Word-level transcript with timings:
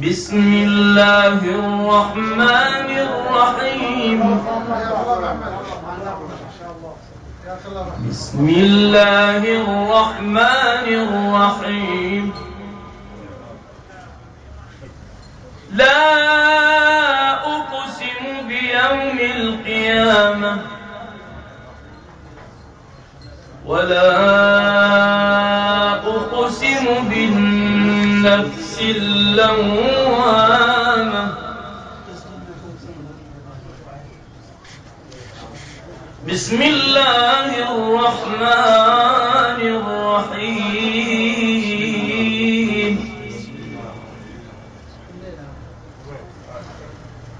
بسم 0.00 0.40
الله 0.40 1.36
الرحمن 1.44 2.88
الرحيم. 2.88 4.20
بسم 8.08 8.48
الله 8.48 9.42
الرحمن 9.60 10.86
الرحيم. 11.04 12.32
لا 15.76 16.00
أقسم 17.36 18.48
بيوم 18.48 19.16
القيامة 19.20 20.52
ولا 23.66 24.51
بالنفس 27.10 28.78
اللوامة. 28.80 30.22
بسم 36.28 36.62
الله 36.62 37.50
الرحمن 37.76 39.60
الرحيم. 39.76 40.92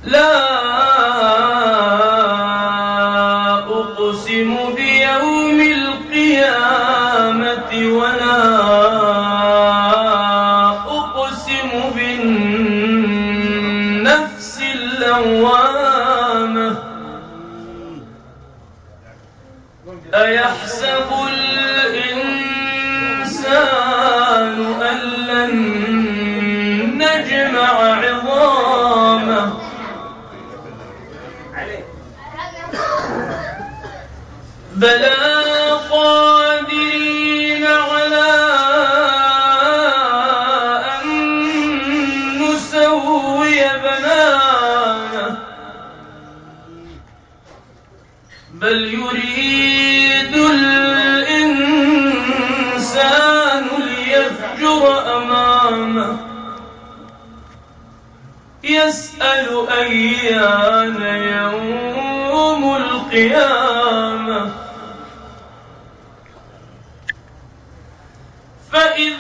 لا 0.04 0.32
أقسم 3.80 4.50
بيوم 4.76 5.58
القيامة 5.60 6.92
ولا 7.98 8.61
بلى 34.82 35.14
قادرين 35.90 37.64
على 37.66 38.30
أن 41.02 41.06
نسوي 42.42 43.60
بنانه 43.84 45.38
بل 48.54 48.78
يريد 48.94 50.34
الإنسان 50.50 51.66
ليفجر 53.78 54.82
أمامه. 55.16 56.16
يسأل 58.64 59.48
أيان 59.70 61.00
يوم 61.36 62.62
القيامة. 62.76 63.71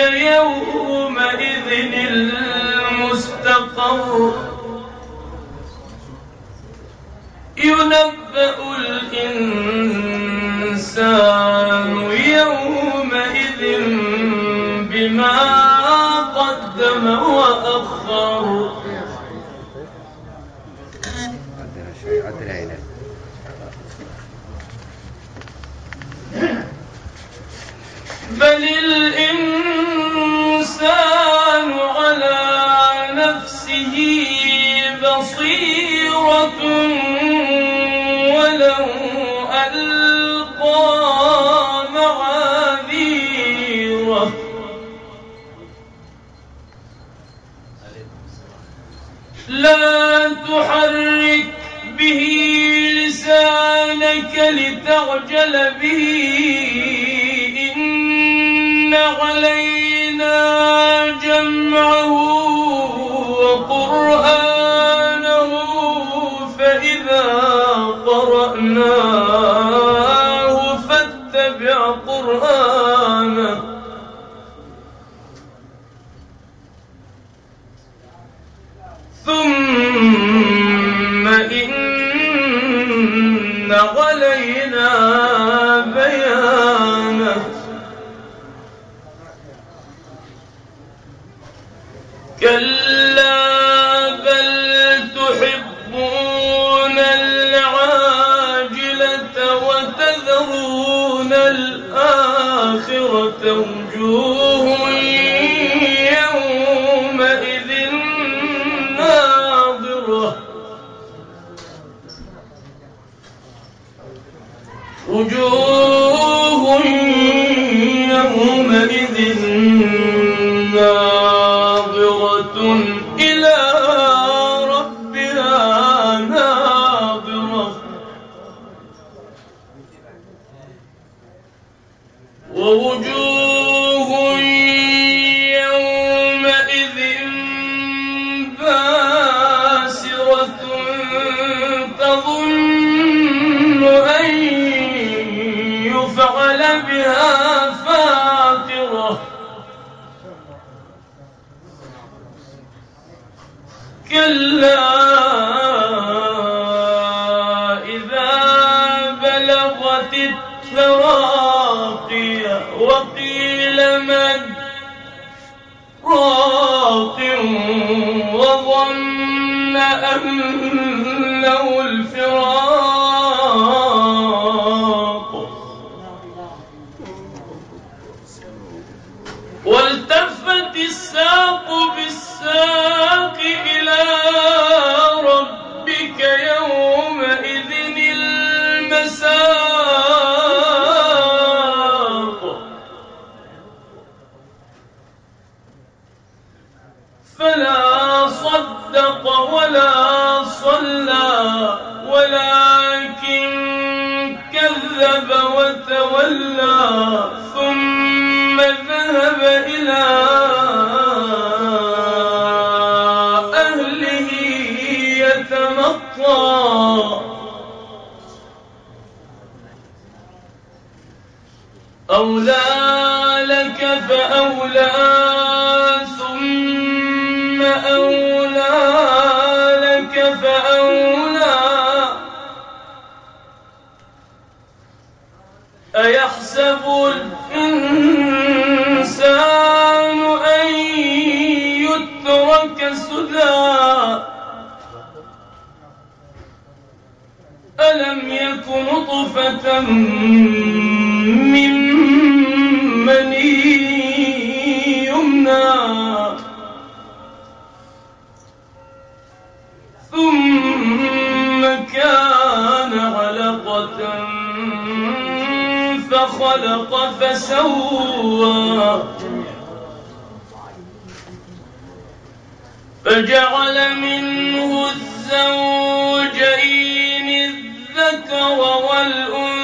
يومئذ 0.00 1.68
المستقر. 3.10 4.32
ينبأ 7.56 8.56
الإنسان 8.78 9.60
يومئذ 12.12 13.62
بما 14.90 15.38
قدم 16.20 17.04
وأخر. 17.06 18.44
بل 28.30 28.62
الإنسان 28.62 29.29
نفسه 34.00 34.40
بصيرة 35.02 36.60
ولو 38.34 38.86
ألقى 39.66 40.84
معاذيره. 41.94 43.20
لا 49.48 50.28
تحرك 50.28 51.46
به 51.98 52.22
لسانك 52.94 54.34
لتعجل 54.36 55.54
به. 55.80 56.06
إن 57.76 58.94
علينا 58.94 60.38
جمعه 61.22 62.49
وقرآنه 63.50 65.50
فإذا 66.58 67.26
قرأناه 68.06 69.36
فاتبع 70.76 71.78
قرآنه. 72.06 73.60
ثم 79.26 81.28
إن 81.28 81.72
علينا 83.72 84.90
بيانه. 85.94 87.42
كلا 92.40 92.99
وتذرون 100.40 101.32
الآخرة 101.32 102.00
وجوه 103.50 104.90
يومئذ 106.20 107.70
ناظرة. 108.98 110.30
وجوه 115.08 116.80
يومئذ 118.10 118.99
ووجوه 132.60 134.10
يومئذ 135.64 136.98
باسرة 138.58 140.10
تظن 141.98 143.82
أن 144.20 144.34
يفعل 145.84 146.62
بها 146.82 147.70
فاقرة. 147.70 149.20
كلا 154.10 154.80
إذا 157.84 158.30
بلغت 159.22 160.14
التراقي 160.14 161.49
وقيل 162.80 164.00
من 164.00 164.54
راق 166.04 167.18
وظن 168.34 169.76
أنه 169.76 171.80
الفراق. 171.80 172.90
والتفت 179.64 180.76
الساق 180.76 181.68
بالساق 181.96 183.38
إلى 183.76 184.04
ربك 185.24 186.20
يومئذ 186.20 187.70
المساق. 187.98 189.59
ولكن 203.20 204.38
كذب 204.52 205.30
وتولى 205.56 207.30
ثم 207.54 208.60
ذهب 208.60 209.42
إلى 209.66 210.04
أهله 213.54 214.28
يتمطى. 215.16 216.40
أولى 222.10 222.54
لك 223.44 223.80
فأولى 224.08 224.92
ثم 226.18 227.62
أولى 227.62 228.70
لك 229.82 230.34
فأولى. 230.42 231.29
أيحسب 235.96 236.78
الإنسان 237.52 238.20
أن 240.60 240.74
يترك 241.82 242.92
سدى؟ 242.94 244.20
ألم 247.80 248.30
يك 248.30 248.68
نطفة 248.68 249.80
من 251.50 251.74
مني 253.06 253.50
يمنى؟ 255.06 255.70
ثم 260.12 260.49
فخلق 266.26 266.92
فسوى. 267.20 269.02
فجعل 273.04 273.96
منه 273.96 274.70
الزوجين 274.90 276.48
الذكر 277.28 278.58
والأنثى 278.60 279.59